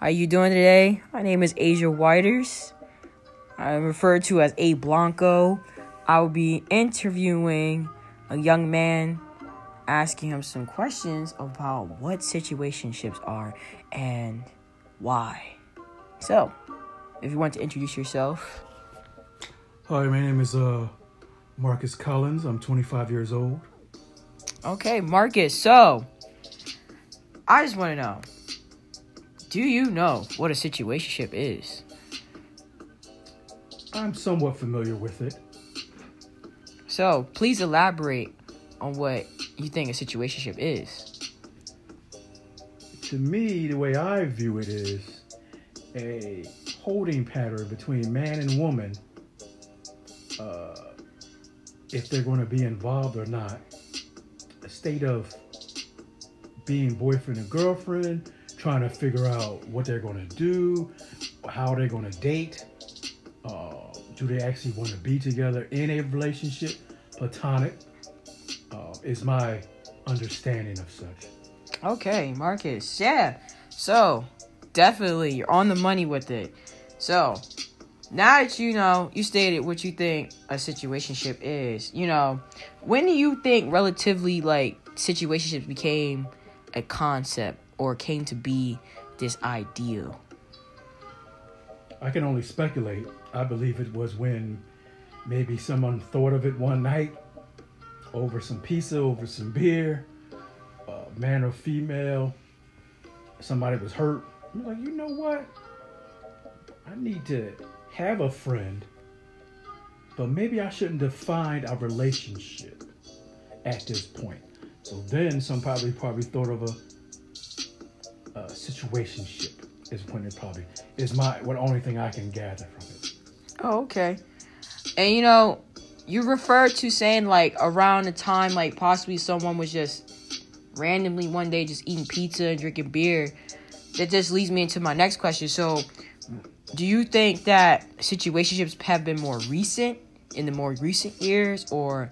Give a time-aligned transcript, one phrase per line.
[0.00, 1.02] How you doing today?
[1.12, 2.72] My name is Asia Whiters.
[3.58, 5.58] I'm referred to as A Blanco.
[6.06, 7.88] I will be interviewing
[8.30, 9.18] a young man,
[9.88, 13.54] asking him some questions about what situationships are
[13.90, 14.44] and
[15.00, 15.56] why.
[16.20, 16.52] So,
[17.20, 18.64] if you want to introduce yourself.
[19.88, 20.86] Hi, my name is uh,
[21.56, 22.44] Marcus Collins.
[22.44, 23.60] I'm 25 years old.
[24.64, 25.60] Okay, Marcus.
[25.60, 26.06] So,
[27.48, 28.20] I just want to know
[29.48, 31.82] do you know what a situationship is?
[33.94, 35.38] I'm somewhat familiar with it.
[36.86, 38.34] So, please elaborate
[38.80, 41.32] on what you think a situationship is.
[43.02, 45.22] To me, the way I view it is
[45.96, 46.44] a
[46.82, 48.92] holding pattern between man and woman,
[50.38, 50.74] uh,
[51.92, 53.58] if they're going to be involved or not.
[54.62, 55.34] A state of
[56.66, 60.90] being boyfriend and girlfriend, trying to figure out what they're going to do,
[61.48, 62.66] how they're going to date.
[63.44, 63.74] Uh,
[64.16, 66.72] do they actually want to be together in a relationship?
[67.16, 67.78] Platonic
[68.72, 69.62] uh, is my
[70.06, 71.28] understanding of such.
[71.84, 73.00] Okay, Marcus.
[73.00, 73.38] Yeah.
[73.70, 74.24] So,
[74.72, 76.52] definitely, you're on the money with it.
[76.98, 77.40] So,
[78.10, 82.40] now that you know, you stated what you think a situationship is, you know,
[82.80, 86.26] when do you think relatively like situationships became
[86.74, 88.78] a concept or came to be
[89.18, 90.20] this ideal?
[92.00, 93.06] I can only speculate.
[93.32, 94.62] I believe it was when
[95.26, 97.16] maybe someone thought of it one night
[98.14, 100.06] over some pizza, over some beer,
[100.88, 102.34] uh, man or female.
[103.40, 104.24] Somebody was hurt.
[104.54, 105.44] I'm like, you know what?
[106.86, 107.52] I need to
[107.92, 108.84] have a friend,
[110.16, 112.84] but maybe I shouldn't define a relationship
[113.64, 114.40] at this point.
[114.82, 116.74] So then some probably probably thought of a,
[118.46, 120.64] a situationship is when it probably
[120.96, 123.12] is my what only thing I can gather from it.
[123.62, 124.18] Oh, okay.
[124.96, 125.60] And you know,
[126.06, 130.12] you refer to saying like around the time like possibly someone was just
[130.76, 133.32] randomly one day just eating pizza and drinking beer.
[133.96, 135.48] That just leads me into my next question.
[135.48, 135.80] So,
[136.74, 139.98] do you think that situationships have been more recent
[140.34, 142.10] in the more recent years, or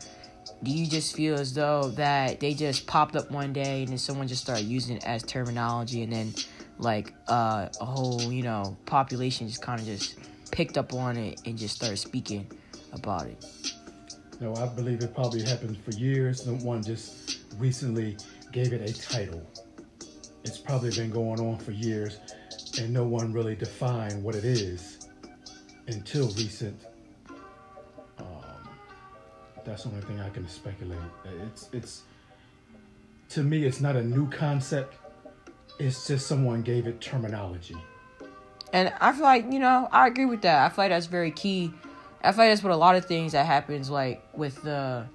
[0.66, 3.98] do you just feel as though that they just popped up one day and then
[3.98, 6.34] someone just started using it as terminology and then
[6.80, 10.18] like uh, a whole you know population just kind of just
[10.50, 12.50] picked up on it and just started speaking
[12.92, 13.72] about it?
[14.40, 16.42] No i believe it probably happened for years.
[16.42, 18.16] Someone just recently
[18.50, 19.48] gave it a title.
[20.42, 22.18] It's probably been going on for years
[22.76, 25.08] and no one really defined what it is
[25.86, 26.76] until recent
[29.66, 30.98] that's the only thing I can speculate.
[31.46, 32.02] It's it's
[33.30, 34.94] to me, it's not a new concept.
[35.78, 37.76] It's just someone gave it terminology.
[38.72, 40.64] And I feel like you know I agree with that.
[40.64, 41.72] I feel like that's very key.
[42.22, 45.06] I feel like that's what a lot of things that happens like with the,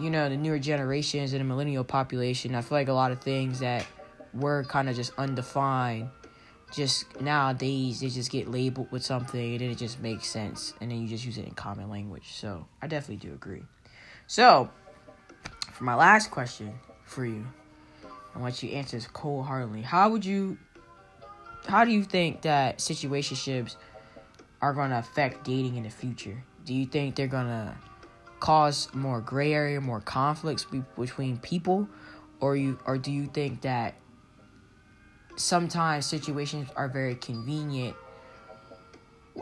[0.00, 2.54] you know, the newer generations and the millennial population.
[2.54, 3.86] I feel like a lot of things that
[4.34, 6.08] were kind of just undefined
[6.74, 10.90] just nowadays they just get labeled with something and then it just makes sense and
[10.90, 13.62] then you just use it in common language so i definitely do agree
[14.26, 14.70] so,
[15.72, 17.46] for my last question for you,
[18.34, 19.82] I want you to answer this cold heartedly.
[19.82, 20.58] How would you,
[21.66, 23.76] how do you think that situationships
[24.60, 26.42] are going to affect dating in the future?
[26.64, 27.74] Do you think they're going to
[28.40, 31.88] cause more gray area, more conflicts be- between people,
[32.40, 33.94] or you, or do you think that
[35.36, 37.96] sometimes situations are very convenient,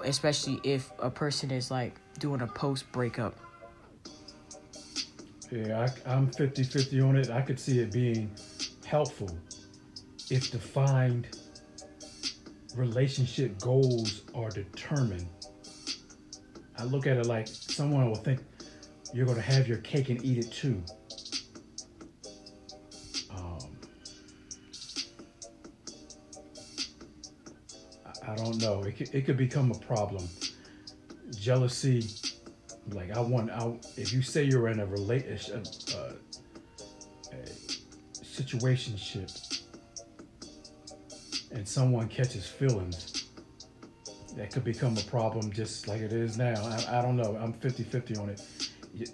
[0.05, 3.35] especially if a person is like doing a post breakup
[5.51, 7.31] yeah, I, I'm 50 50 on it.
[7.31, 8.31] I could see it being
[8.85, 9.31] helpful
[10.31, 11.39] if defined
[12.77, 15.27] relationship goals are determined.
[16.79, 18.41] I look at it like someone will think
[19.13, 20.83] you're going to have your cake and eat it too.
[23.31, 23.77] Um,
[28.05, 28.83] I, I don't know.
[28.83, 30.29] It could, it could become a problem.
[31.39, 32.09] Jealousy
[32.89, 33.87] like I want out.
[33.97, 35.67] If you say you're in a relationship,
[35.97, 36.13] uh,
[37.33, 39.63] a situationship,
[41.53, 43.25] and someone catches feelings,
[44.37, 46.55] that could become a problem just like it is now.
[46.55, 47.37] I, I don't know.
[47.41, 48.43] I'm 50-50 on it.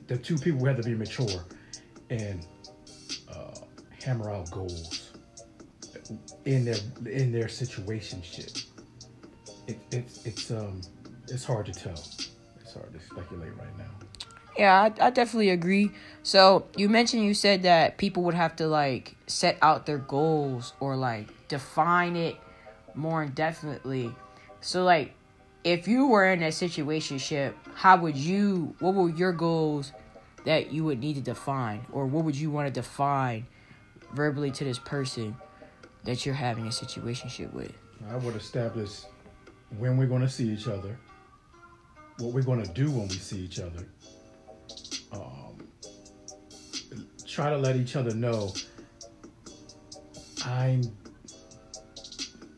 [0.08, 1.44] The two people have to be mature
[2.11, 2.46] and
[3.31, 3.55] uh,
[4.02, 5.12] hammer out goals
[6.44, 6.76] in their
[7.06, 8.67] in their situationship.
[9.67, 10.81] It, it, it's um
[11.28, 12.02] it's hard to tell
[12.70, 13.90] it's hard to speculate right now.
[14.56, 15.90] Yeah, I, I definitely agree.
[16.22, 20.72] So you mentioned you said that people would have to like set out their goals
[20.81, 22.37] or like define it
[22.94, 24.14] more indefinitely.
[24.61, 25.14] So like
[25.64, 29.93] if you were in a situationship, how would you what were your goals
[30.44, 33.46] that you would need to define or what would you want to define
[34.14, 35.37] verbally to this person
[36.05, 37.72] that you're having a situationship with?
[38.08, 39.02] I would establish
[39.78, 40.99] when we're going to see each other,
[42.20, 43.87] what we're going to do when we see each other.
[45.12, 45.58] Um,
[47.26, 48.52] try to let each other know
[50.44, 50.82] I'm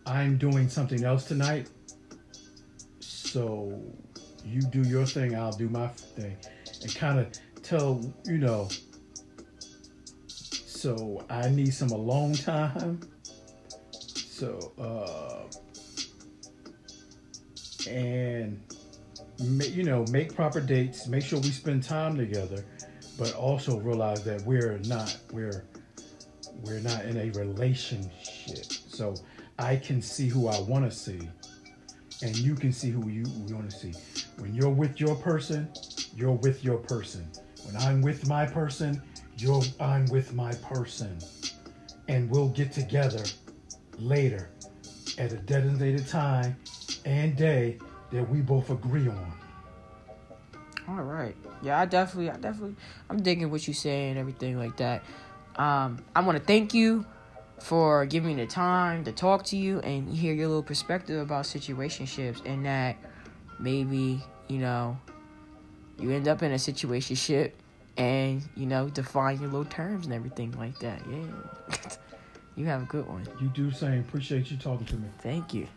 [0.06, 1.68] I'm doing something else tonight.
[3.00, 3.80] So
[4.44, 6.36] you do your thing, I'll do my thing.
[6.82, 7.28] And kind of
[7.62, 8.68] tell, you know,
[10.26, 13.00] so I need some alone time.
[13.90, 15.46] So, uh,
[17.88, 18.60] and,
[19.42, 22.64] you know, make proper dates, make sure we spend time together,
[23.18, 25.64] but also realize that we're not, we're,
[26.62, 28.64] we're not in a relationship.
[28.64, 29.14] So
[29.58, 31.28] I can see who I want to see,
[32.22, 33.92] and you can see who you want to see.
[34.38, 35.68] When you're with your person,
[36.14, 37.28] you're with your person.
[37.64, 39.02] When I'm with my person,
[39.38, 41.18] you're I'm with my person.
[42.08, 43.24] And we'll get together
[43.98, 44.50] later
[45.18, 46.56] at a designated time
[47.04, 47.78] and day
[48.12, 49.32] that we both agree on.
[50.88, 51.36] All right.
[51.62, 52.76] Yeah, I definitely, I definitely,
[53.08, 55.02] I'm digging what you say and everything like that.
[55.56, 57.06] Um, I want to thank you
[57.60, 61.44] for giving me the time to talk to you and hear your little perspective about
[61.44, 62.96] situationships and that
[63.60, 64.98] maybe, you know,
[65.98, 67.52] you end up in a situationship
[67.96, 71.00] and, you know, define your little terms and everything like that.
[71.08, 71.86] Yeah.
[72.56, 73.26] you have a good one.
[73.40, 74.00] You do same.
[74.00, 75.08] Appreciate you talking to me.
[75.20, 75.68] Thank you.